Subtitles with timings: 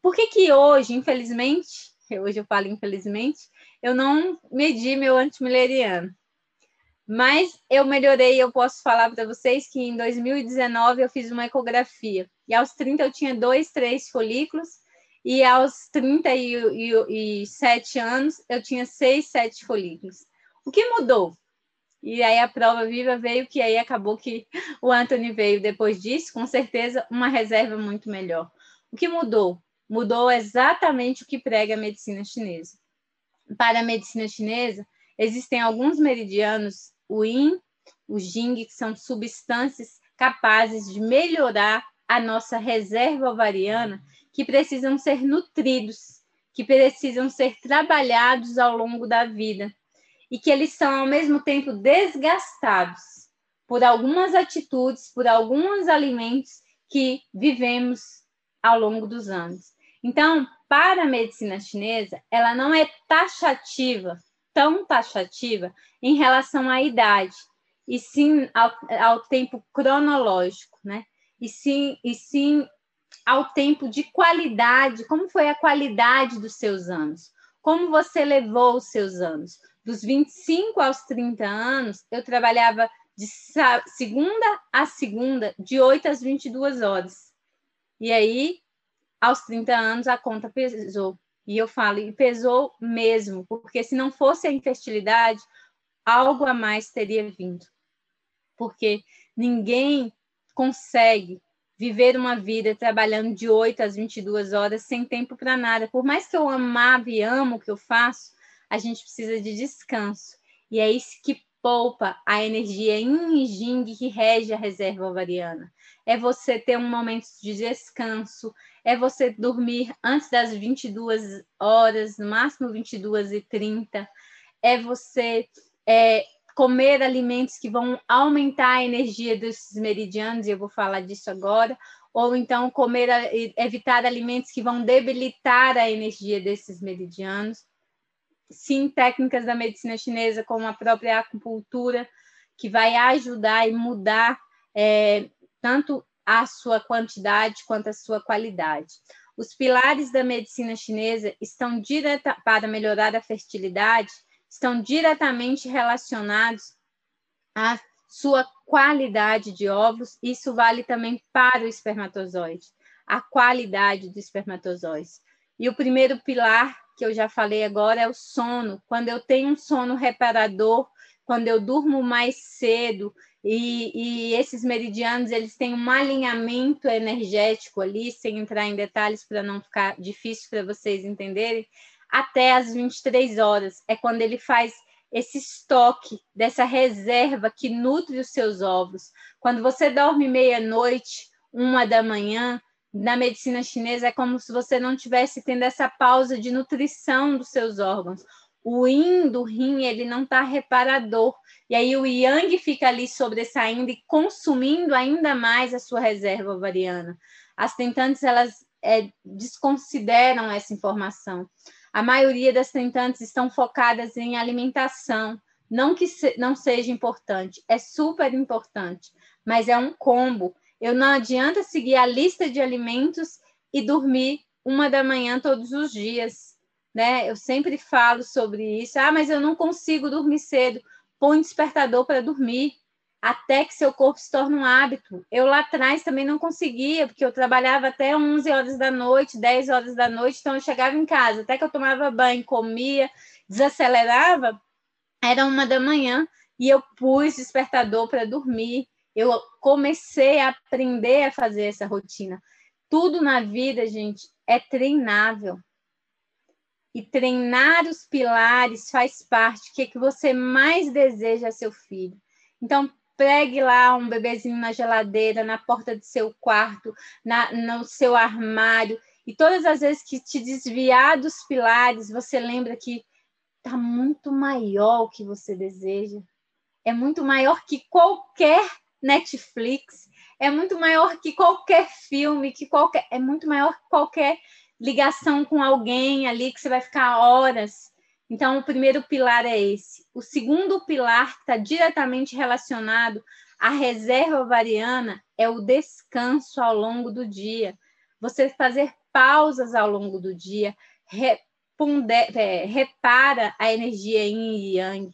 [0.03, 3.41] Por que que hoje, infelizmente, hoje eu falo infelizmente,
[3.81, 6.13] eu não medi meu antimileriano?
[7.07, 12.29] Mas eu melhorei, eu posso falar para vocês que em 2019 eu fiz uma ecografia.
[12.49, 14.69] E aos 30 eu tinha dois, três folículos,
[15.25, 20.25] e aos 37 anos eu tinha seis, sete folículos.
[20.65, 21.37] O que mudou?
[22.03, 24.47] E aí a prova viva veio que aí acabou que
[24.81, 28.51] o Anthony veio depois disso, com certeza uma reserva muito melhor.
[28.91, 29.63] O que mudou?
[29.89, 32.79] Mudou exatamente o que prega a medicina chinesa.
[33.57, 34.87] Para a medicina chinesa,
[35.19, 37.61] existem alguns meridianos, o Yin,
[38.09, 44.03] o Jing, que são substâncias capazes de melhorar a nossa reserva ovariana,
[44.33, 46.23] que precisam ser nutridos,
[46.53, 49.75] que precisam ser trabalhados ao longo da vida
[50.33, 53.29] e que eles são ao mesmo tempo desgastados
[53.69, 58.01] por algumas atitudes, por alguns alimentos que vivemos
[58.63, 59.75] ao longo dos anos.
[60.03, 64.17] Então, para a medicina chinesa, ela não é taxativa,
[64.55, 65.71] tão taxativa
[66.03, 67.37] em relação à idade,
[67.87, 71.05] e sim ao, ao tempo cronológico, né?
[71.39, 72.67] E sim, e sim
[73.27, 77.31] ao tempo de qualidade, como foi a qualidade dos seus anos,
[77.61, 83.27] como você levou os seus anos, dos 25 aos 30 anos, eu trabalhava de
[83.97, 87.33] segunda a segunda, de 8 às 22 horas.
[88.01, 88.59] E aí,
[89.21, 91.19] aos 30 anos, a conta pesou.
[91.47, 95.41] E eu falo, e pesou mesmo, porque se não fosse a infertilidade,
[96.05, 97.67] algo a mais teria vindo.
[98.57, 99.03] Porque
[99.37, 100.13] ninguém
[100.55, 101.43] consegue
[101.77, 105.89] viver uma vida trabalhando de 8 às 22 horas sem tempo para nada.
[105.89, 108.31] Por mais que eu amava e amo o que eu faço,
[108.73, 110.39] a gente precisa de descanso.
[110.71, 115.71] E é isso que poupa a energia yin e jing que rege a reserva ovariana.
[116.07, 118.51] É você ter um momento de descanso,
[118.83, 124.09] é você dormir antes das 22 horas, no máximo 22 e 30,
[124.63, 125.47] é você
[125.87, 126.25] é,
[126.57, 131.79] comer alimentos que vão aumentar a energia desses meridianos, e eu vou falar disso agora,
[132.15, 133.11] ou então comer,
[133.59, 137.71] evitar alimentos que vão debilitar a energia desses meridianos
[138.53, 142.09] sim técnicas da medicina chinesa, como a própria acupuntura,
[142.57, 144.39] que vai ajudar e mudar
[144.75, 148.95] é, tanto a sua quantidade quanto a sua qualidade.
[149.37, 154.11] Os pilares da medicina chinesa estão direta para melhorar a fertilidade,
[154.49, 156.77] estão diretamente relacionados
[157.55, 160.19] à sua qualidade de ovos.
[160.23, 162.67] Isso vale também para o espermatozoide,
[163.07, 165.11] a qualidade do espermatozoide.
[165.63, 168.83] E o primeiro pilar que eu já falei agora é o sono.
[168.89, 170.89] Quando eu tenho um sono reparador,
[171.25, 173.15] quando eu durmo mais cedo
[173.45, 179.41] e, e esses meridianos eles têm um alinhamento energético ali, sem entrar em detalhes para
[179.41, 181.65] não ficar difícil para vocês entenderem,
[182.11, 184.75] até as 23 horas é quando ele faz
[185.13, 189.13] esse estoque dessa reserva que nutre os seus ovos.
[189.39, 192.61] Quando você dorme meia-noite, uma da manhã,
[192.93, 197.49] na medicina chinesa é como se você não tivesse tendo essa pausa de nutrição dos
[197.49, 198.23] seus órgãos.
[198.63, 201.35] O yin do rim, ele não está reparador.
[201.69, 207.19] E aí o yang fica ali sobressaindo e consumindo ainda mais a sua reserva ovariana.
[207.57, 211.49] As tentantes, elas é, desconsideram essa informação.
[211.93, 215.41] A maioria das tentantes estão focadas em alimentação.
[215.71, 219.11] Não que se, não seja importante, é super importante,
[219.45, 223.39] mas é um combo eu não adianta seguir a lista de alimentos
[223.73, 226.57] e dormir uma da manhã todos os dias,
[226.93, 227.31] né?
[227.31, 228.99] Eu sempre falo sobre isso.
[228.99, 230.83] Ah, mas eu não consigo dormir cedo.
[231.21, 232.73] Põe despertador para dormir
[233.23, 235.25] até que seu corpo se torne um hábito.
[235.31, 239.69] Eu lá atrás também não conseguia, porque eu trabalhava até 11 horas da noite, 10
[239.69, 243.09] horas da noite, então eu chegava em casa, até que eu tomava banho, comia,
[243.49, 244.61] desacelerava,
[245.23, 246.27] era uma da manhã
[246.59, 252.43] e eu pus despertador para dormir eu comecei a aprender a fazer essa rotina.
[252.89, 255.59] Tudo na vida, gente, é treinável.
[256.95, 259.71] E treinar os pilares faz parte.
[259.71, 262.17] O que, é que você mais deseja a seu filho?
[262.61, 266.93] Então, pregue lá um bebezinho na geladeira, na porta do seu quarto,
[267.25, 268.99] na, no seu armário.
[269.27, 273.05] E todas as vezes que te desviar dos pilares, você lembra que
[273.65, 276.21] está muito maior o que você deseja.
[276.85, 278.69] É muito maior que qualquer
[279.03, 280.09] Netflix,
[280.39, 284.39] é muito maior que qualquer filme, que qualquer é muito maior que qualquer
[284.81, 287.93] ligação com alguém ali que você vai ficar horas.
[288.29, 290.05] Então, o primeiro pilar é esse.
[290.15, 293.23] O segundo pilar, que está diretamente relacionado
[293.59, 297.79] à reserva ovariana, é o descanso ao longo do dia.
[298.21, 300.75] Você fazer pausas ao longo do dia,
[302.35, 305.11] é, repara a energia yin e yang.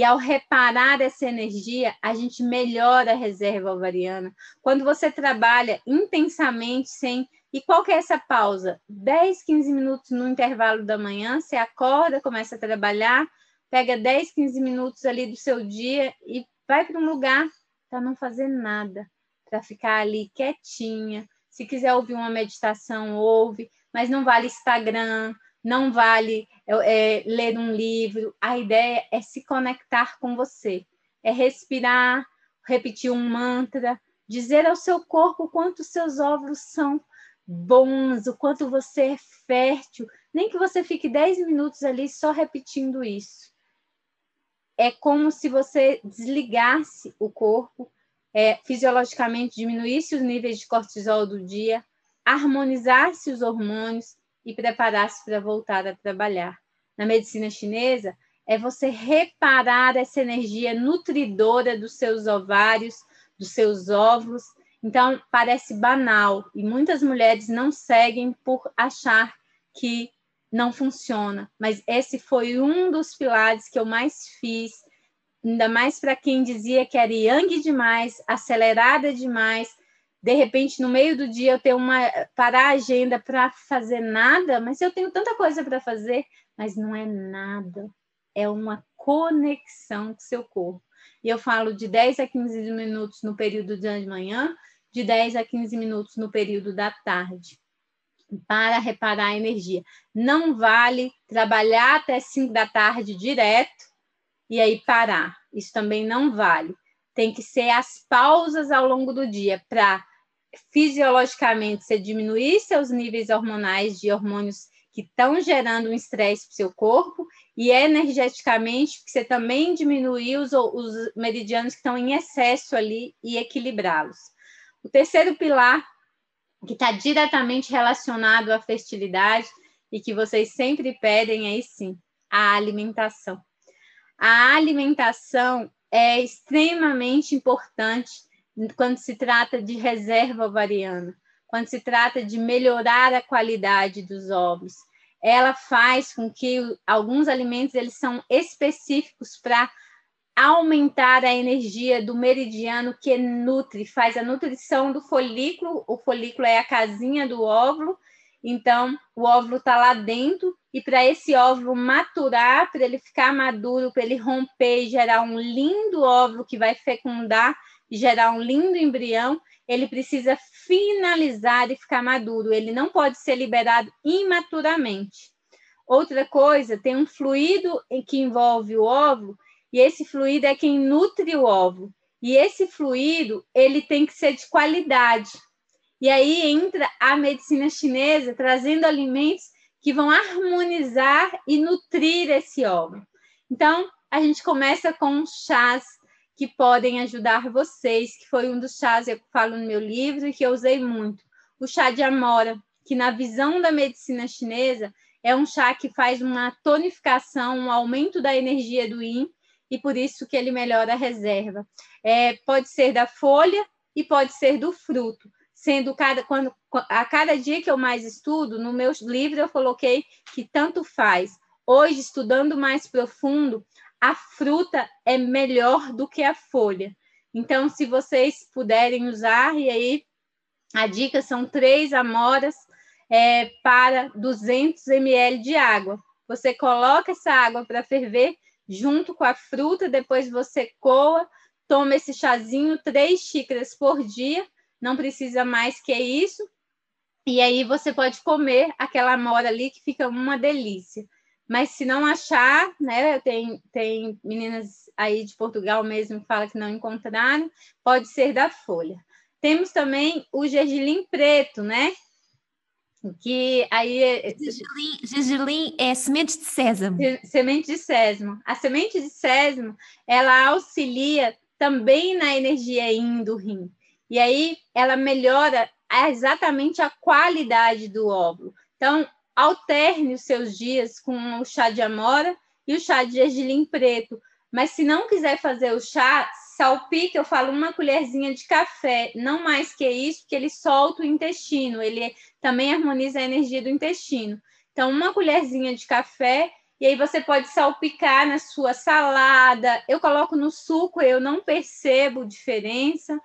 [0.00, 4.34] E ao reparar essa energia, a gente melhora a reserva ovariana.
[4.62, 7.28] Quando você trabalha intensamente sem.
[7.52, 8.80] E qual que é essa pausa?
[8.88, 13.28] 10, 15 minutos no intervalo da manhã, você acorda, começa a trabalhar,
[13.70, 17.46] pega 10, 15 minutos ali do seu dia e vai para um lugar
[17.90, 19.06] para não fazer nada,
[19.50, 21.28] para ficar ali quietinha.
[21.50, 27.72] Se quiser ouvir uma meditação, ouve, mas não vale Instagram, não vale é, ler um
[27.72, 28.34] livro.
[28.40, 30.86] A ideia é se conectar com você,
[31.22, 32.26] é respirar,
[32.66, 37.00] repetir um mantra, dizer ao seu corpo quanto seus óvulos são
[37.46, 40.06] bons, o quanto você é fértil.
[40.32, 43.52] Nem que você fique 10 minutos ali só repetindo isso.
[44.78, 47.90] É como se você desligasse o corpo,
[48.32, 51.84] é, fisiologicamente diminuísse os níveis de cortisol do dia,
[52.24, 56.58] harmonizasse os hormônios, e preparar-se para voltar a trabalhar.
[56.96, 58.16] Na medicina chinesa,
[58.46, 62.96] é você reparar essa energia nutridora dos seus ovários,
[63.38, 64.42] dos seus óvulos.
[64.82, 69.34] Então, parece banal e muitas mulheres não seguem por achar
[69.74, 70.10] que
[70.50, 74.72] não funciona, mas esse foi um dos pilares que eu mais fiz,
[75.44, 79.68] ainda mais para quem dizia que era yang demais, acelerada demais,
[80.22, 84.60] de repente, no meio do dia, eu tenho uma parar a agenda para fazer nada,
[84.60, 86.24] mas eu tenho tanta coisa para fazer,
[86.56, 87.88] mas não é nada.
[88.34, 90.82] É uma conexão com seu corpo.
[91.24, 94.54] E eu falo de 10 a 15 minutos no período de manhã,
[94.92, 97.58] de 10 a 15 minutos no período da tarde
[98.46, 99.82] para reparar a energia.
[100.14, 103.84] Não vale trabalhar até 5 da tarde direto
[104.48, 105.36] e aí parar.
[105.52, 106.74] Isso também não vale.
[107.14, 110.04] Tem que ser as pausas ao longo do dia para
[110.72, 116.56] fisiologicamente você diminuir seus níveis hormonais de hormônios que estão gerando um estresse para o
[116.56, 117.26] seu corpo
[117.56, 124.18] e energeticamente você também diminuir os, os meridianos que estão em excesso ali e equilibrá-los.
[124.82, 125.86] O terceiro pilar,
[126.66, 129.48] que está diretamente relacionado à fertilidade
[129.92, 131.96] e que vocês sempre pedem aí sim,
[132.28, 133.40] a alimentação.
[134.18, 138.10] A alimentação é extremamente importante
[138.76, 141.14] quando se trata de reserva ovariana,
[141.46, 144.74] quando se trata de melhorar a qualidade dos ovos.
[145.22, 149.70] Ela faz com que alguns alimentos eles são específicos para
[150.34, 155.84] aumentar a energia do meridiano que nutre, faz a nutrição do folículo.
[155.86, 157.98] O folículo é a casinha do óvulo,
[158.42, 163.92] então o óvulo está lá dentro e para esse óvulo maturar, para ele ficar maduro,
[163.92, 167.54] para ele romper e gerar um lindo óvulo que vai fecundar
[167.96, 172.52] gerar um lindo embrião, ele precisa finalizar e ficar maduro.
[172.52, 175.30] Ele não pode ser liberado imaturamente.
[175.86, 179.36] Outra coisa, tem um fluido que envolve o óvulo
[179.72, 181.92] e esse fluido é quem nutre o óvulo.
[182.22, 185.30] E esse fluido, ele tem que ser de qualidade.
[186.00, 189.44] E aí entra a medicina chinesa trazendo alimentos
[189.80, 193.02] que vão harmonizar e nutrir esse óvulo.
[193.50, 195.84] Então, a gente começa com chás
[196.40, 200.26] que podem ajudar vocês, que foi um dos chás que eu falo no meu livro
[200.26, 201.22] e que eu usei muito.
[201.58, 202.56] O chá de amora,
[202.86, 204.90] que na visão da medicina chinesa
[205.22, 209.28] é um chá que faz uma tonificação, um aumento da energia do yin
[209.70, 211.68] e por isso que ele melhora a reserva.
[212.02, 213.62] É, pode ser da folha
[213.94, 218.58] e pode ser do fruto, sendo cada quando a cada dia que eu mais estudo,
[218.58, 221.32] no meu livro eu coloquei que tanto faz.
[221.66, 223.62] Hoje, estudando mais profundo,
[224.00, 226.96] a fruta é melhor do que a folha.
[227.34, 230.04] Então, se vocês puderem usar, e aí
[230.74, 232.54] a dica são três amoras
[233.10, 235.98] é, para 200 ml de água.
[236.28, 238.36] Você coloca essa água para ferver
[238.68, 241.28] junto com a fruta, depois você coa,
[241.66, 244.46] toma esse chazinho, três xícaras por dia,
[244.80, 246.48] não precisa mais que isso.
[247.26, 251.04] E aí você pode comer aquela amora ali que fica uma delícia.
[251.50, 253.18] Mas se não achar, né?
[253.18, 257.50] Tem, tem meninas aí de Portugal mesmo que falam que não encontraram,
[257.82, 258.94] pode ser da folha.
[259.40, 261.92] Temos também o gergelim preto, né?
[263.20, 264.00] Que aí.
[264.00, 266.98] É, gergelim, gergelim é sementes de sésamo.
[267.24, 268.38] Semente de sésamo.
[268.46, 269.76] A semente de sésamo
[270.06, 273.68] ela auxilia também na energia yin do rim.
[274.08, 275.68] E aí ela melhora
[276.08, 278.54] exatamente a qualidade do óvulo.
[278.76, 283.64] Então, alterne os seus dias com o chá de amora e o chá de gergelim
[283.64, 284.20] preto.
[284.52, 289.42] Mas se não quiser fazer o chá, salpique, eu falo uma colherzinha de café, não
[289.42, 294.40] mais que isso, porque ele solta o intestino, ele também harmoniza a energia do intestino.
[294.72, 299.82] Então, uma colherzinha de café, e aí você pode salpicar na sua salada.
[299.88, 303.18] Eu coloco no suco, eu não percebo diferença.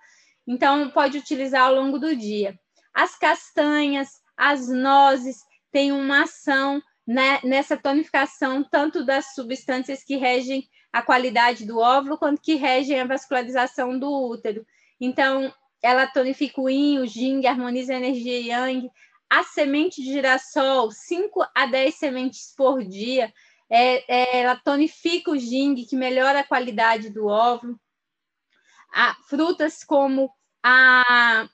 [0.48, 2.60] Então, pode utilizar ao longo do dia.
[2.94, 5.38] As castanhas, as nozes,
[5.76, 12.18] tem uma ação né, nessa tonificação, tanto das substâncias que regem a qualidade do óvulo,
[12.18, 14.66] quanto que regem a vascularização do útero.
[15.02, 15.54] Então,
[15.84, 18.90] ela tonifica o yin, o jing, harmoniza a energia yang.
[19.30, 23.34] A semente de girassol, 5 a 10 sementes por dia,
[23.70, 27.78] é, é, ela tonifica o jing, que melhora a qualidade do óvulo.
[28.94, 30.32] A, frutas como
[30.64, 31.50] a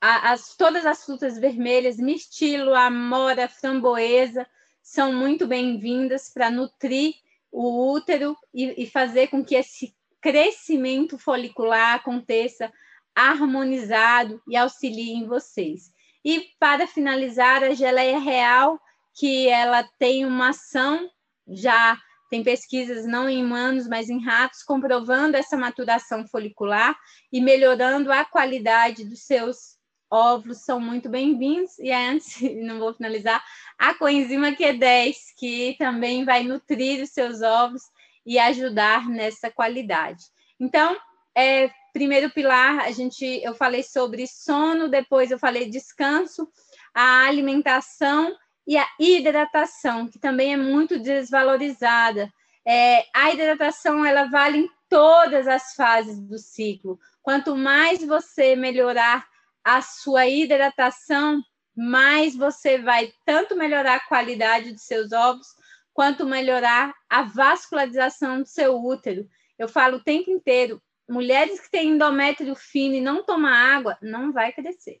[0.00, 4.46] as, todas as frutas vermelhas, mirtilo, amora, framboesa,
[4.82, 7.14] são muito bem-vindas para nutrir
[7.50, 12.72] o útero e, e fazer com que esse crescimento folicular aconteça
[13.14, 15.90] harmonizado e auxilie em vocês.
[16.24, 18.80] E para finalizar, a geleia real,
[19.14, 21.08] que ela tem uma ação
[21.48, 26.96] já tem pesquisas não em humanos, mas em ratos, comprovando essa maturação folicular
[27.32, 29.76] e melhorando a qualidade dos seus
[30.10, 31.78] óvulos são muito bem-vindos.
[31.78, 33.42] E antes, não vou finalizar,
[33.78, 37.82] a coenzima Q10, que também vai nutrir os seus ovos
[38.24, 40.24] e ajudar nessa qualidade.
[40.58, 40.96] Então,
[41.36, 46.48] é, primeiro pilar, a gente, eu falei sobre sono, depois eu falei descanso,
[46.94, 48.34] a alimentação
[48.66, 52.32] e a hidratação, que também é muito desvalorizada.
[52.66, 56.98] É, a hidratação ela vale em todas as fases do ciclo.
[57.22, 59.26] Quanto mais você melhorar
[59.62, 61.42] a sua hidratação,
[61.76, 65.46] mais você vai tanto melhorar a qualidade dos seus ovos,
[65.92, 69.28] quanto melhorar a vascularização do seu útero.
[69.58, 74.32] Eu falo o tempo inteiro, mulheres que têm endométrio fino e não tomam água, não
[74.32, 75.00] vai crescer.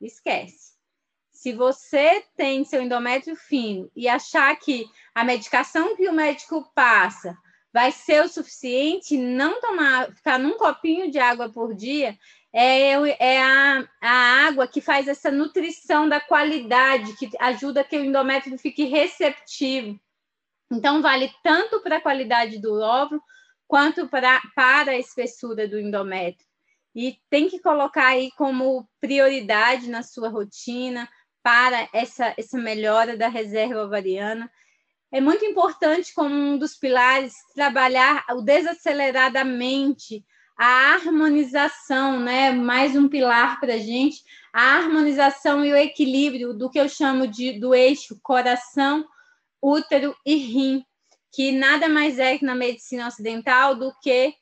[0.00, 0.73] Esquece.
[1.44, 7.36] Se você tem seu endométrio fino e achar que a medicação que o médico passa
[7.70, 12.18] vai ser o suficiente, não tomar, ficar num copinho de água por dia,
[12.50, 18.02] é, é a, a água que faz essa nutrição da qualidade, que ajuda que o
[18.02, 20.00] endométrio fique receptivo.
[20.72, 23.20] Então, vale tanto para a qualidade do óvulo,
[23.68, 26.48] quanto pra, para a espessura do endométrio.
[26.94, 31.06] E tem que colocar aí como prioridade na sua rotina
[31.44, 34.50] para essa, essa melhora da reserva ovariana
[35.12, 40.24] é muito importante, como um dos pilares, trabalhar o desacelerar da mente,
[40.56, 42.50] a harmonização, né?
[42.50, 47.28] Mais um pilar para a gente, a harmonização e o equilíbrio do que eu chamo
[47.28, 49.04] de do eixo coração,
[49.62, 50.84] útero e rim,
[51.30, 54.34] que nada mais é que na medicina ocidental do que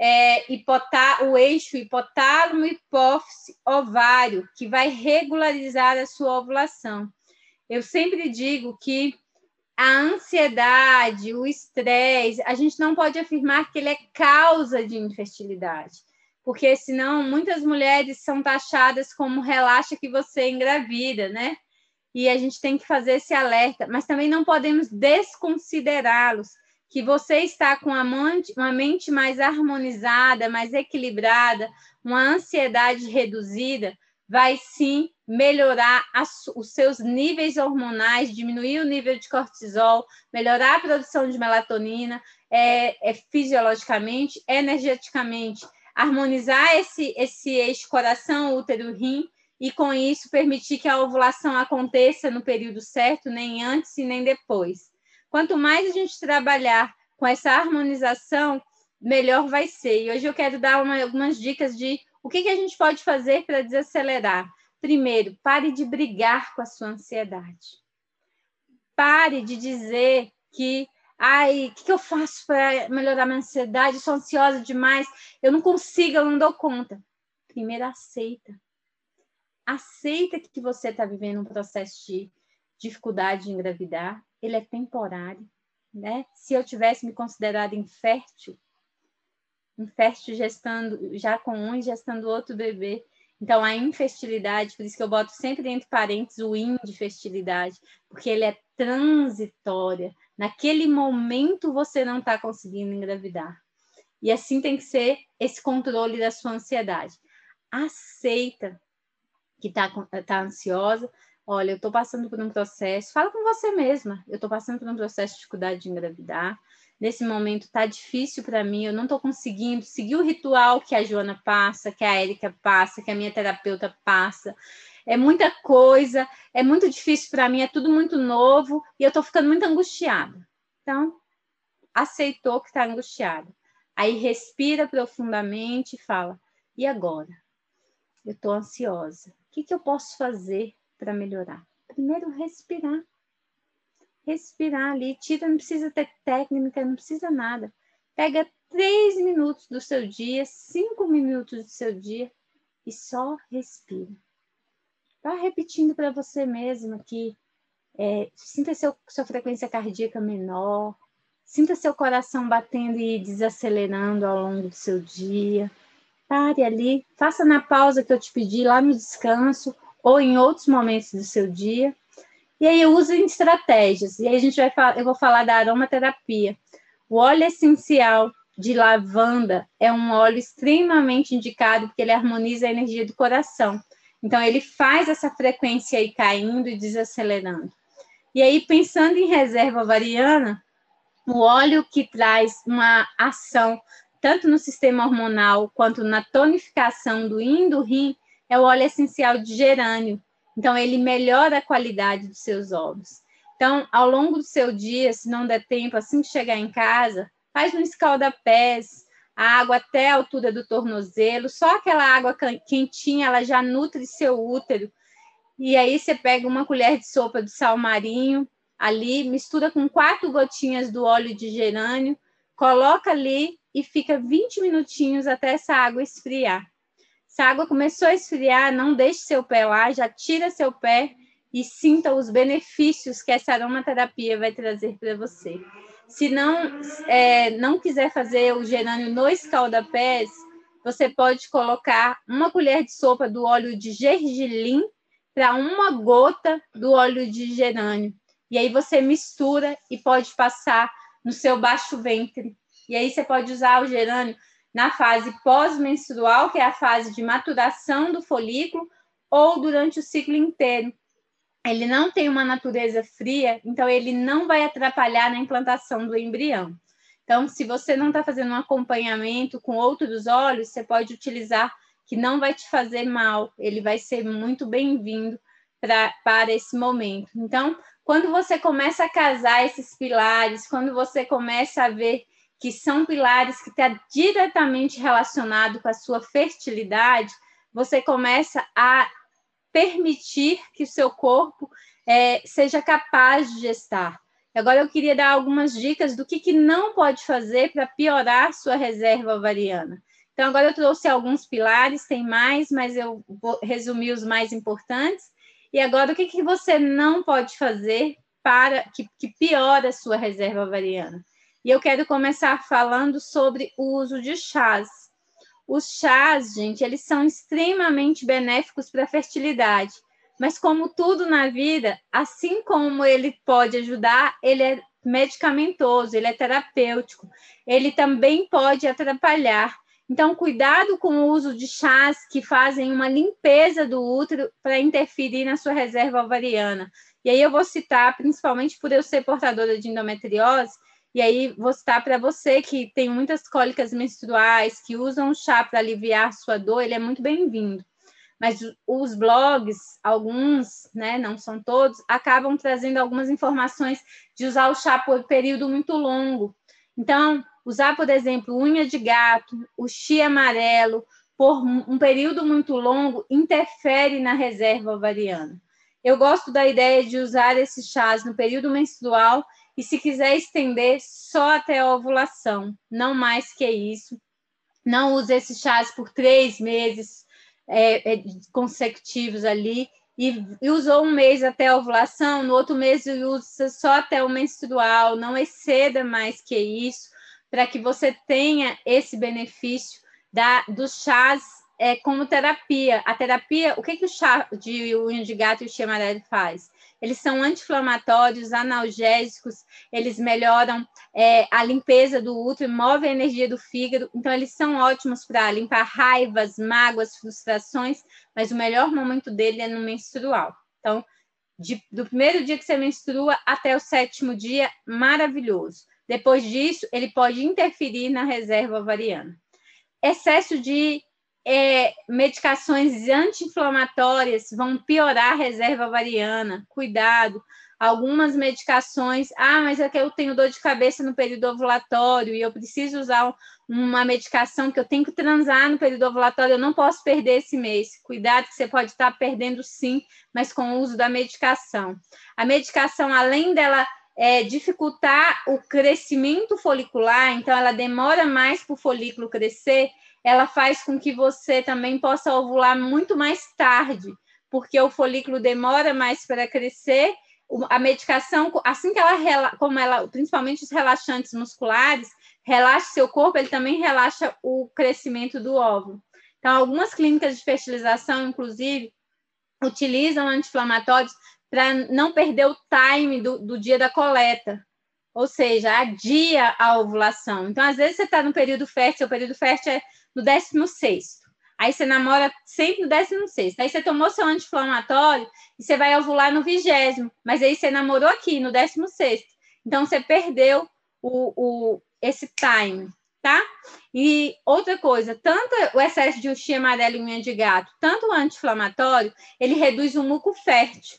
[0.00, 7.06] é, hipotá o eixo hipotálamo, hipófise, ovário, que vai regularizar a sua ovulação.
[7.68, 9.14] Eu sempre digo que
[9.76, 15.98] a ansiedade, o estresse, a gente não pode afirmar que ele é causa de infertilidade,
[16.42, 21.56] porque senão muitas mulheres são taxadas como relaxa que você engravida, né?
[22.14, 26.48] E a gente tem que fazer esse alerta, mas também não podemos desconsiderá-los,
[26.90, 31.70] que você está com uma mente mais harmonizada, mais equilibrada,
[32.04, 33.96] uma ansiedade reduzida,
[34.28, 40.80] vai sim melhorar as, os seus níveis hormonais, diminuir o nível de cortisol, melhorar a
[40.80, 42.20] produção de melatonina,
[42.50, 49.28] é, é fisiologicamente, energeticamente, harmonizar esse, esse eixo coração, útero, rim,
[49.60, 54.24] e com isso permitir que a ovulação aconteça no período certo, nem antes e nem
[54.24, 54.89] depois.
[55.30, 58.60] Quanto mais a gente trabalhar com essa harmonização,
[59.00, 60.02] melhor vai ser.
[60.02, 63.02] E hoje eu quero dar uma, algumas dicas de o que, que a gente pode
[63.02, 64.52] fazer para desacelerar.
[64.80, 67.78] Primeiro, pare de brigar com a sua ansiedade.
[68.96, 73.96] Pare de dizer que, ai, o que, que eu faço para melhorar minha ansiedade?
[73.96, 75.06] Eu sou ansiosa demais,
[75.42, 77.00] eu não consigo, eu não dou conta.
[77.46, 78.60] Primeiro, aceita.
[79.64, 82.30] Aceita que você está vivendo um processo de
[82.78, 85.48] dificuldade de engravidar, ele é temporário,
[85.92, 86.24] né?
[86.34, 88.58] Se eu tivesse me considerado infértil,
[89.78, 93.04] infértil gestando já com um e gestando outro bebê,
[93.40, 97.80] então, a infertilidade, por isso que eu boto sempre entre parênteses o in de fertilidade,
[98.06, 100.14] porque ele é transitória.
[100.36, 103.58] Naquele momento você não está conseguindo engravidar.
[104.20, 107.14] E assim tem que ser esse controle da sua ansiedade.
[107.70, 108.78] Aceita
[109.58, 109.88] que está
[110.26, 111.10] tá ansiosa.
[111.46, 113.12] Olha, eu estou passando por um processo.
[113.12, 114.24] Fala com você mesma.
[114.28, 116.58] Eu estou passando por um processo de dificuldade de engravidar
[117.00, 121.02] nesse momento tá difícil para mim, eu não estou conseguindo seguir o ritual que a
[121.02, 124.54] Joana passa, que a Érica passa, que a minha terapeuta passa.
[125.06, 129.22] É muita coisa, é muito difícil para mim, é tudo muito novo e eu estou
[129.22, 130.46] ficando muito angustiada.
[130.82, 131.18] Então,
[131.94, 133.48] aceitou que está angustiada.
[133.96, 136.38] Aí respira profundamente e fala:
[136.76, 137.30] e agora?
[138.24, 139.30] Eu estou ansiosa.
[139.30, 141.66] O que, que eu posso fazer para melhorar?
[141.88, 143.02] Primeiro, respirar
[144.30, 147.72] respirar ali, tira, não precisa ter técnica, não precisa nada.
[148.14, 152.30] Pega três minutos do seu dia, cinco minutos do seu dia
[152.86, 154.10] e só respira.
[155.22, 157.36] Vá repetindo para você mesma que
[157.98, 160.94] é, sinta seu, sua frequência cardíaca menor,
[161.44, 165.70] sinta seu coração batendo e desacelerando ao longo do seu dia.
[166.28, 170.66] Pare ali, faça na pausa que eu te pedi lá no descanso ou em outros
[170.66, 171.94] momentos do seu dia
[172.60, 174.18] e aí usem estratégias.
[174.18, 176.56] E aí a gente vai eu vou falar da aromaterapia.
[177.08, 183.06] O óleo essencial de lavanda é um óleo extremamente indicado porque ele harmoniza a energia
[183.06, 183.80] do coração.
[184.22, 187.72] Então ele faz essa frequência aí caindo e desacelerando.
[188.34, 190.62] E aí pensando em reserva ovariana,
[191.26, 193.80] o óleo que traz uma ação
[194.20, 198.14] tanto no sistema hormonal quanto na tonificação do yin do rim
[198.50, 200.22] é o óleo essencial de gerânio,
[200.60, 203.22] então, ele melhora a qualidade dos seus ovos.
[203.56, 207.30] Então, ao longo do seu dia, se não der tempo, assim que chegar em casa,
[207.52, 212.36] faz um escalda-pés, a água até a altura do tornozelo, só aquela água
[212.68, 214.92] quentinha, ela já nutre seu útero.
[215.58, 218.46] E aí você pega uma colher de sopa de sal marinho
[218.78, 222.18] ali, mistura com quatro gotinhas do óleo de gerânio,
[222.56, 226.70] coloca ali e fica 20 minutinhos até essa água esfriar.
[227.40, 231.14] Se a água começou a esfriar, não deixe seu pé lá, já tira seu pé
[231.50, 235.58] e sinta os benefícios que essa aromaterapia vai trazer para você.
[236.06, 240.28] Se não, é, não quiser fazer o gerânio no escaldapés,
[240.84, 244.82] você pode colocar uma colher de sopa do óleo de gergelim
[245.34, 248.12] para uma gota do óleo de gerânio.
[248.50, 250.92] E aí você mistura e pode passar
[251.24, 252.54] no seu baixo ventre.
[252.86, 254.36] E aí você pode usar o gerânio
[254.72, 258.88] na fase pós-menstrual, que é a fase de maturação do folículo,
[259.30, 260.92] ou durante o ciclo inteiro.
[261.66, 266.74] Ele não tem uma natureza fria, então ele não vai atrapalhar na implantação do embrião.
[267.24, 271.72] Então, se você não está fazendo um acompanhamento com outros óleos, você pode utilizar
[272.06, 275.38] que não vai te fazer mal, ele vai ser muito bem-vindo
[275.80, 277.30] para esse momento.
[277.36, 282.24] Então, quando você começa a casar esses pilares, quando você começa a ver
[282.60, 287.32] que são pilares que estão tá diretamente relacionados com a sua fertilidade,
[287.72, 289.08] você começa a
[289.72, 291.70] permitir que o seu corpo
[292.06, 294.20] é, seja capaz de gestar.
[294.54, 298.76] Agora eu queria dar algumas dicas do que, que não pode fazer para piorar sua
[298.76, 300.02] reserva ovariana.
[300.32, 305.24] Então, agora eu trouxe alguns pilares, tem mais, mas eu vou resumir os mais importantes.
[305.72, 310.16] E agora, o que, que você não pode fazer para que, que piora a sua
[310.16, 311.24] reserva ovariana?
[311.64, 314.88] E eu quero começar falando sobre o uso de chás.
[315.68, 319.92] Os chás, gente, eles são extremamente benéficos para a fertilidade.
[320.40, 326.32] Mas como tudo na vida, assim como ele pode ajudar, ele é medicamentoso, ele é
[326.32, 327.28] terapêutico.
[327.66, 329.78] Ele também pode atrapalhar.
[330.08, 335.44] Então, cuidado com o uso de chás que fazem uma limpeza do útero para interferir
[335.44, 336.90] na sua reserva ovariana.
[337.24, 340.72] E aí eu vou citar, principalmente por eu ser portadora de endometriose,
[341.14, 345.78] e aí vou citar para você que tem muitas cólicas menstruais, que usam chá para
[345.78, 347.84] aliviar sua dor, ele é muito bem-vindo.
[348.40, 354.00] Mas os blogs, alguns, né, não são todos, acabam trazendo algumas informações
[354.36, 356.56] de usar o chá por período muito longo.
[356.96, 361.04] Então, Usar, por exemplo, unha de gato, o chia amarelo,
[361.36, 365.60] por um período muito longo, interfere na reserva ovariana.
[366.02, 369.44] Eu gosto da ideia de usar esses chás no período menstrual
[369.76, 374.20] e, se quiser estender, só até a ovulação, não mais que isso.
[374.84, 377.26] Não use esses chás por três meses
[377.68, 383.06] é, é, consecutivos ali e, e, usou um mês até a ovulação, no outro mês
[383.06, 387.08] usa só até o menstrual, não exceda mais que isso
[387.50, 390.00] para que você tenha esse benefício
[390.32, 391.42] da, dos chás
[391.78, 393.02] é, como terapia.
[393.06, 395.86] A terapia, o que, que o chá de unha de gato e o chia
[396.28, 396.70] faz?
[397.00, 403.56] Eles são anti-inflamatórios, analgésicos, eles melhoram é, a limpeza do útero, movem a energia do
[403.56, 408.02] fígado, então eles são ótimos para limpar raivas, mágoas, frustrações,
[408.36, 410.54] mas o melhor momento dele é no menstrual.
[410.78, 411.04] Então,
[411.58, 415.84] de, do primeiro dia que você menstrua até o sétimo dia, maravilhoso.
[416.08, 419.38] Depois disso, ele pode interferir na reserva ovariana.
[420.02, 421.02] Excesso de
[421.46, 426.64] é, medicações anti-inflamatórias vão piorar a reserva ovariana.
[426.68, 427.42] Cuidado.
[427.78, 432.40] Algumas medicações, ah, mas é que eu tenho dor de cabeça no período ovulatório e
[432.42, 433.34] eu preciso usar
[433.66, 437.56] uma medicação que eu tenho que transar no período ovulatório, eu não posso perder esse
[437.56, 437.92] mês.
[438.02, 440.02] Cuidado que você pode estar perdendo sim,
[440.34, 441.96] mas com o uso da medicação.
[442.36, 448.76] A medicação, além dela é, dificultar o crescimento folicular, então ela demora mais para o
[448.76, 449.88] folículo crescer,
[450.24, 454.12] ela faz com que você também possa ovular muito mais tarde,
[454.50, 457.14] porque o folículo demora mais para crescer.
[457.68, 462.08] A medicação, assim que ela, como ela, principalmente os relaxantes musculares,
[462.44, 466.02] relaxa seu corpo, ele também relaxa o crescimento do óvulo.
[466.38, 468.92] Então, algumas clínicas de fertilização, inclusive,
[469.62, 471.12] utilizam anti-inflamatórios
[471.50, 474.64] para não perder o time do, do dia da coleta.
[475.14, 477.48] Ou seja, adia a ovulação.
[477.48, 479.82] Então, às vezes, você está no período fértil, o período fértil é
[480.14, 481.20] no 16.
[481.58, 483.54] Aí você namora sempre no 16.
[483.58, 487.10] Aí você tomou seu anti-inflamatório e você vai ovular no vigésimo.
[487.24, 489.20] Mas aí você namorou aqui no 16.
[489.66, 490.66] Então, você perdeu
[491.02, 491.32] o,
[491.74, 492.88] o, esse time,
[493.20, 493.42] tá?
[493.92, 498.12] E outra coisa, tanto o excesso de uxia amarelo e unha de gato, tanto o
[498.12, 500.98] anti-inflamatório, ele reduz o muco fértil.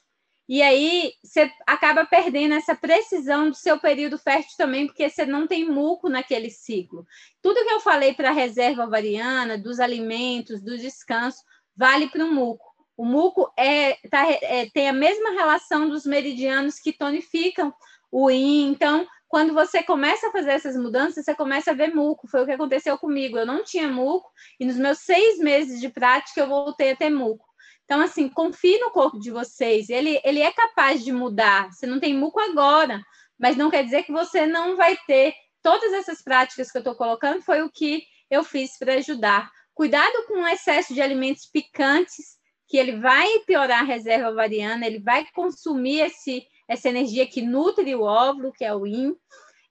[0.54, 5.48] E aí você acaba perdendo essa precisão do seu período fértil também, porque você não
[5.48, 7.08] tem muco naquele ciclo.
[7.42, 11.42] Tudo que eu falei para a reserva ovariana, dos alimentos, do descanso,
[11.74, 12.66] vale para o muco.
[12.98, 17.74] O muco é, tá, é, tem a mesma relação dos meridianos que tonificam
[18.12, 18.72] o yin.
[18.72, 22.28] Então, quando você começa a fazer essas mudanças, você começa a ver muco.
[22.28, 23.38] Foi o que aconteceu comigo.
[23.38, 27.10] Eu não tinha muco, e nos meus seis meses de prática eu voltei a ter
[27.10, 27.51] muco.
[27.92, 29.90] Então, assim, confie no corpo de vocês.
[29.90, 31.70] Ele, ele é capaz de mudar.
[31.74, 33.04] Você não tem muco agora,
[33.38, 35.34] mas não quer dizer que você não vai ter.
[35.62, 39.52] Todas essas práticas que eu estou colocando foi o que eu fiz para ajudar.
[39.74, 45.00] Cuidado com o excesso de alimentos picantes, que ele vai piorar a reserva ovariana, ele
[45.00, 49.14] vai consumir esse, essa energia que nutre o óvulo, que é o yin.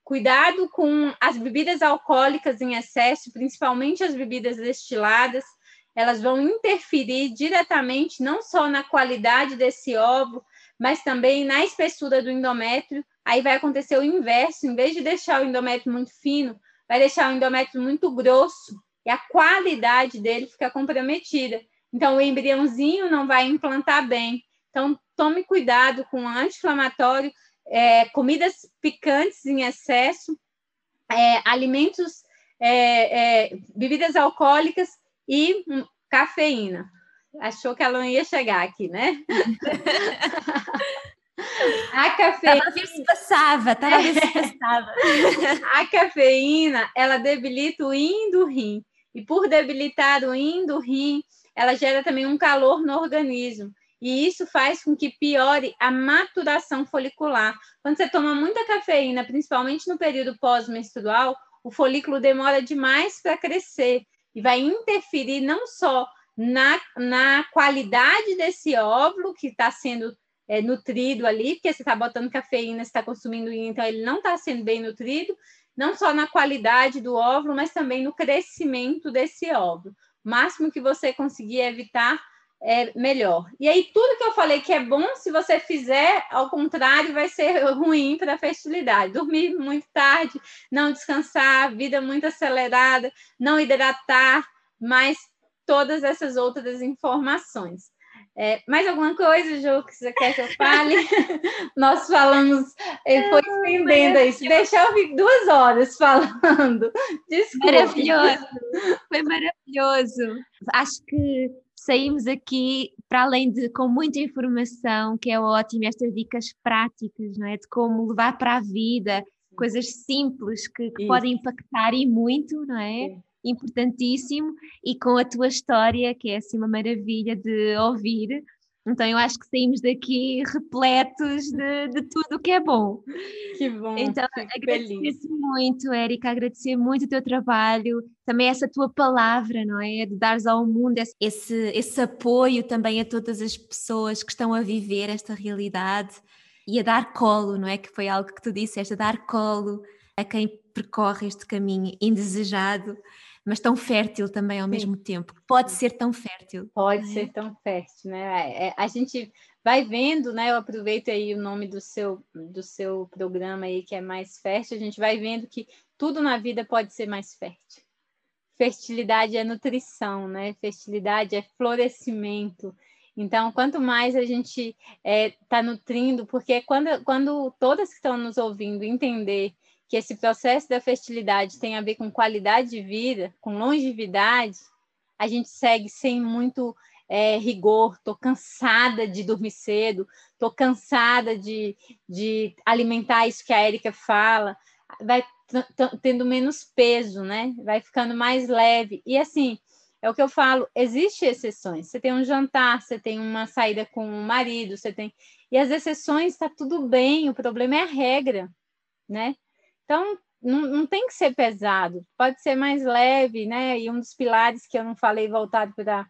[0.05, 5.43] Cuidado com as bebidas alcoólicas em excesso, principalmente as bebidas destiladas,
[5.95, 10.45] elas vão interferir diretamente não só na qualidade desse óvulo,
[10.79, 13.05] mas também na espessura do endométrio.
[13.25, 17.31] Aí vai acontecer o inverso, em vez de deixar o endométrio muito fino, vai deixar
[17.31, 18.75] o endométrio muito grosso
[19.05, 21.61] e a qualidade dele fica comprometida.
[21.93, 24.43] Então, o embriãozinho não vai implantar bem.
[24.71, 27.33] Então, tome cuidado com anti-inflamatório,
[27.67, 30.39] é, comidas picantes em excesso,
[31.11, 32.23] é, alimentos,
[32.61, 35.00] é, é bebidas alcoólicas
[35.31, 35.65] e
[36.11, 36.91] cafeína.
[37.41, 39.23] Achou que ela não ia chegar aqui, né?
[41.95, 42.57] a cafeína.
[42.57, 44.91] Estava a ver se passava, estava a ver se passava.
[45.75, 48.85] a cafeína, ela debilita o yin do rim.
[49.15, 51.23] E por debilitar o yin do rim,
[51.55, 53.71] ela gera também um calor no organismo.
[54.03, 57.57] E isso faz com que piore a maturação folicular.
[57.83, 64.03] Quando você toma muita cafeína, principalmente no período pós-menstrual, o folículo demora demais para crescer
[64.35, 70.17] e vai interferir não só na, na qualidade desse óvulo que está sendo
[70.49, 74.37] é, nutrido ali, porque você está botando cafeína, você está consumindo, então ele não está
[74.37, 75.37] sendo bem nutrido,
[75.77, 79.95] não só na qualidade do óvulo, mas também no crescimento desse óvulo.
[80.25, 82.21] O máximo que você conseguir evitar
[82.63, 83.47] é melhor.
[83.59, 87.29] E aí, tudo que eu falei que é bom, se você fizer, ao contrário, vai
[87.29, 89.13] ser ruim para a fertilidade.
[89.13, 94.47] Dormir muito tarde, não descansar, vida muito acelerada, não hidratar,
[94.81, 95.17] mas
[95.67, 97.85] todas essas outras informações.
[98.37, 100.95] É, mais alguma coisa, Ju, que você quer que eu fale?
[101.77, 104.41] Nós falamos, ele foi estendendo isso.
[104.41, 106.93] Deixa eu vir duas horas falando.
[107.29, 107.67] Desculpa.
[107.67, 108.47] Maravilhoso.
[109.09, 110.37] Foi maravilhoso.
[110.73, 111.51] Acho que
[111.85, 117.47] saímos aqui, para além de com muita informação, que é ótimo, estas dicas práticas, não
[117.47, 117.57] é?
[117.57, 119.25] De como levar para a vida,
[119.57, 123.09] coisas simples que, que podem impactar e muito, não é?
[123.09, 123.23] Sim.
[123.43, 124.53] Importantíssimo,
[124.85, 128.45] e com a tua história, que é assim uma maravilha de ouvir,
[128.87, 133.03] então eu acho que saímos daqui repletos de, de tudo o que é bom.
[133.59, 133.97] Que bom.
[133.97, 140.07] Então agradecer-te muito, Érica, agradecer muito o teu trabalho, também essa tua palavra, não é?
[140.07, 144.63] De dares ao mundo esse, esse apoio também a todas as pessoas que estão a
[144.63, 146.15] viver esta realidade
[146.67, 147.77] e a dar colo, não é?
[147.77, 149.83] Que foi algo que tu disseste, a dar colo
[150.17, 152.97] a quem percorre este caminho indesejado
[153.51, 154.71] mas tão fértil também ao Sim.
[154.71, 155.35] mesmo tempo.
[155.45, 156.71] Pode ser tão fértil.
[156.73, 157.13] Pode é?
[157.13, 158.21] ser tão fértil, né?
[158.21, 159.33] É, é, a gente
[159.65, 160.53] vai vendo, né?
[160.53, 164.77] Eu aproveito aí o nome do seu, do seu programa aí, que é mais fértil,
[164.77, 165.67] a gente vai vendo que
[165.99, 167.83] tudo na vida pode ser mais fértil.
[168.57, 170.55] Fertilidade é nutrição, né?
[170.61, 172.73] Fertilidade é florescimento.
[173.17, 178.17] Então, quanto mais a gente está é, tá nutrindo, porque quando, quando todas que estão
[178.17, 179.53] nos ouvindo entender
[179.91, 184.57] que esse processo da fertilidade tem a ver com qualidade de vida, com longevidade,
[185.19, 186.77] a gente segue sem muito
[187.09, 187.97] é, rigor.
[187.97, 191.77] Estou cansada de dormir cedo, estou cansada de,
[192.09, 194.57] de alimentar isso que a Érica fala.
[195.03, 195.25] Vai
[196.01, 197.53] tendo menos peso, né?
[197.65, 199.03] Vai ficando mais leve.
[199.05, 199.59] E assim,
[200.01, 201.89] é o que eu falo, existem exceções.
[201.89, 205.13] Você tem um jantar, você tem uma saída com o marido, você tem.
[205.51, 208.49] E as exceções está tudo bem, o problema é a regra,
[209.09, 209.35] né?
[209.91, 213.77] Então, não, não, tem que ser pesado, pode ser mais leve, né?
[213.77, 216.07] E um dos pilares que eu não falei voltado para.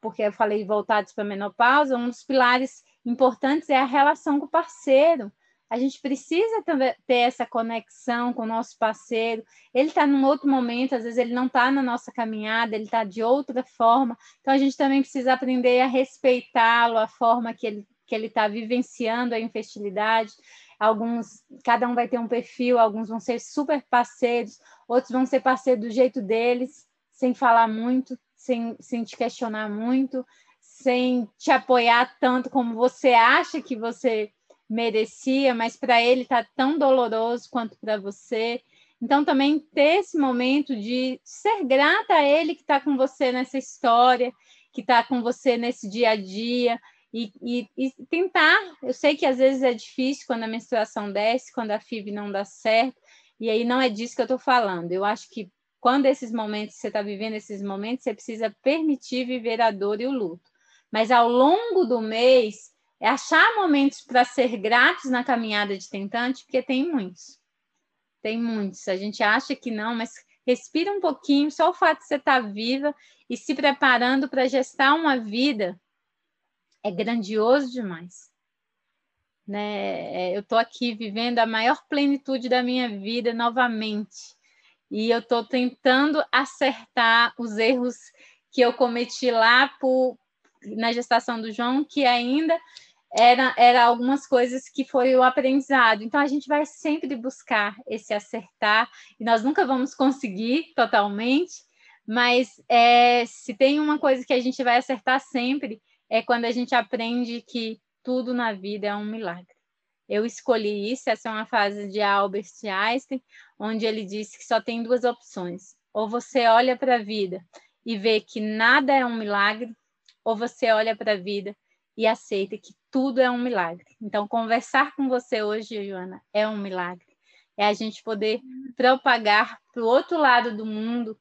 [0.00, 4.46] Porque eu falei voltados para a menopausa, um dos pilares importantes é a relação com
[4.46, 5.30] o parceiro.
[5.68, 6.62] A gente precisa
[7.06, 9.44] ter essa conexão com o nosso parceiro.
[9.74, 13.04] Ele está num outro momento, às vezes ele não está na nossa caminhada, ele está
[13.04, 14.16] de outra forma.
[14.40, 18.46] Então a gente também precisa aprender a respeitá-lo, a forma que ele que ele está
[18.48, 20.32] vivenciando a infertilidade
[20.78, 25.40] alguns, cada um vai ter um perfil, alguns vão ser super parceiros, outros vão ser
[25.40, 30.24] parceiros do jeito deles, sem falar muito, sem, sem te questionar muito,
[30.60, 34.30] sem te apoiar tanto como você acha que você
[34.68, 38.60] merecia, mas para ele está tão doloroso quanto para você.
[39.00, 43.58] Então, também ter esse momento de ser grata a ele que está com você nessa
[43.58, 44.32] história,
[44.72, 46.80] que está com você nesse dia a dia,
[47.18, 51.50] E, e, e, tentar, eu sei que às vezes é difícil quando a menstruação desce,
[51.50, 53.00] quando a FIV não dá certo,
[53.40, 54.92] e aí não é disso que eu estou falando.
[54.92, 55.50] Eu acho que
[55.80, 60.06] quando esses momentos, você está vivendo esses momentos, você precisa permitir viver a dor e
[60.06, 60.50] o luto.
[60.92, 66.44] Mas ao longo do mês, é achar momentos para ser gratos na caminhada de tentante,
[66.44, 67.40] porque tem muitos.
[68.20, 68.86] Tem muitos.
[68.88, 70.12] A gente acha que não, mas
[70.46, 72.94] respira um pouquinho, só o fato de você estar tá viva
[73.30, 75.80] e se preparando para gestar uma vida
[76.86, 78.30] é grandioso demais.
[79.46, 80.30] Né?
[80.30, 84.36] É, eu estou aqui vivendo a maior plenitude da minha vida novamente.
[84.90, 87.96] E eu estou tentando acertar os erros
[88.52, 90.16] que eu cometi lá por,
[90.76, 92.56] na gestação do João, que ainda
[93.12, 96.02] era, era algumas coisas que foi o aprendizado.
[96.02, 101.64] Então a gente vai sempre buscar esse acertar, e nós nunca vamos conseguir totalmente,
[102.06, 106.50] mas é, se tem uma coisa que a gente vai acertar sempre, é quando a
[106.50, 109.54] gente aprende que tudo na vida é um milagre.
[110.08, 113.22] Eu escolhi isso, essa é uma frase de Albert Einstein,
[113.58, 115.74] onde ele disse que só tem duas opções.
[115.92, 117.44] Ou você olha para a vida
[117.84, 119.74] e vê que nada é um milagre,
[120.24, 121.56] ou você olha para a vida
[121.96, 123.96] e aceita que tudo é um milagre.
[124.00, 127.16] Então, conversar com você hoje, Joana, é um milagre.
[127.56, 128.40] É a gente poder
[128.76, 131.18] propagar para o outro lado do mundo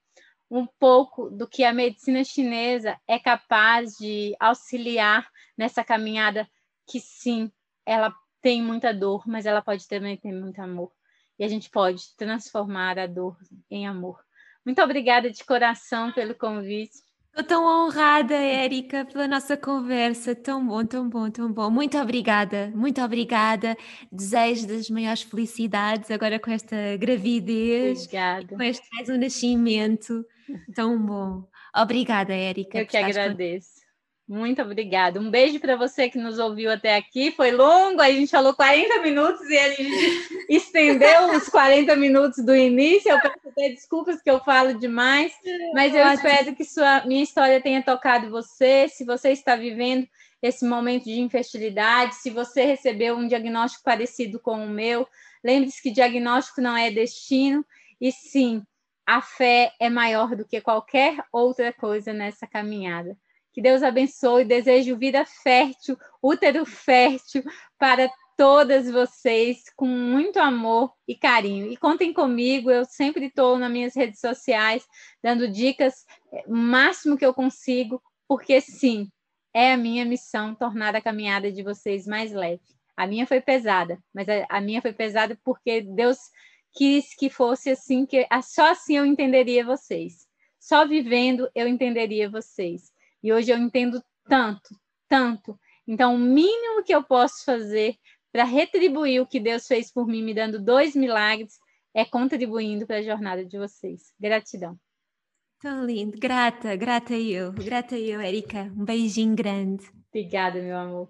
[0.49, 5.27] um pouco do que a medicina chinesa é capaz de auxiliar
[5.57, 6.47] nessa caminhada
[6.87, 7.51] que sim,
[7.85, 10.91] ela tem muita dor, mas ela pode também ter muito amor.
[11.37, 13.37] E a gente pode transformar a dor
[13.69, 14.23] em amor.
[14.63, 17.05] Muito obrigada de coração pelo convite.
[17.37, 20.33] Estou tão honrada, Érica, pela nossa conversa.
[20.33, 21.69] Tão bom, tão bom, tão bom.
[21.69, 23.75] Muito obrigada, muito obrigada.
[24.09, 28.55] Desejo das maiores felicidades agora com esta gravidez, obrigada.
[28.55, 30.25] com este mais um nascimento.
[30.73, 31.47] Tão bom.
[31.75, 32.79] Obrigada, Érica.
[32.79, 33.85] Eu que agradeço.
[34.27, 35.19] Muito obrigada.
[35.19, 37.31] Um beijo para você que nos ouviu até aqui.
[37.31, 42.55] Foi longo, a gente falou 40 minutos e a gente estendeu os 40 minutos do
[42.55, 43.11] início.
[43.11, 45.31] Eu peço até desculpas que eu falo demais,
[45.75, 48.87] mas eu espero que sua minha história tenha tocado você.
[48.89, 50.07] Se você está vivendo
[50.41, 55.07] esse momento de infertilidade, se você recebeu um diagnóstico parecido com o meu,
[55.43, 57.63] lembre-se que diagnóstico não é destino,
[58.01, 58.63] e sim,
[59.05, 63.17] a fé é maior do que qualquer outra coisa nessa caminhada.
[63.53, 64.43] Que Deus abençoe.
[64.43, 67.43] Desejo vida fértil, útero fértil
[67.77, 71.71] para todas vocês, com muito amor e carinho.
[71.71, 74.85] E contem comigo, eu sempre estou nas minhas redes sociais
[75.23, 79.09] dando dicas eh, o máximo que eu consigo, porque sim,
[79.53, 82.61] é a minha missão tornar a caminhada de vocês mais leve.
[82.97, 86.17] A minha foi pesada, mas a, a minha foi pesada porque Deus
[86.75, 90.27] quis que fosse assim, que só assim eu entenderia vocês.
[90.59, 92.91] Só vivendo eu entenderia vocês.
[93.23, 94.75] E hoje eu entendo tanto,
[95.07, 95.57] tanto.
[95.87, 97.95] Então, o mínimo que eu posso fazer
[98.31, 101.57] para retribuir o que Deus fez por mim, me dando dois milagres,
[101.93, 104.11] é contribuindo para a jornada de vocês.
[104.19, 104.77] Gratidão.
[105.59, 106.17] Tão lindo.
[106.19, 107.53] Grata, grata eu.
[107.53, 108.63] Grata eu, Erika.
[108.75, 109.89] Um beijinho grande.
[110.09, 111.09] Obrigada, meu amor.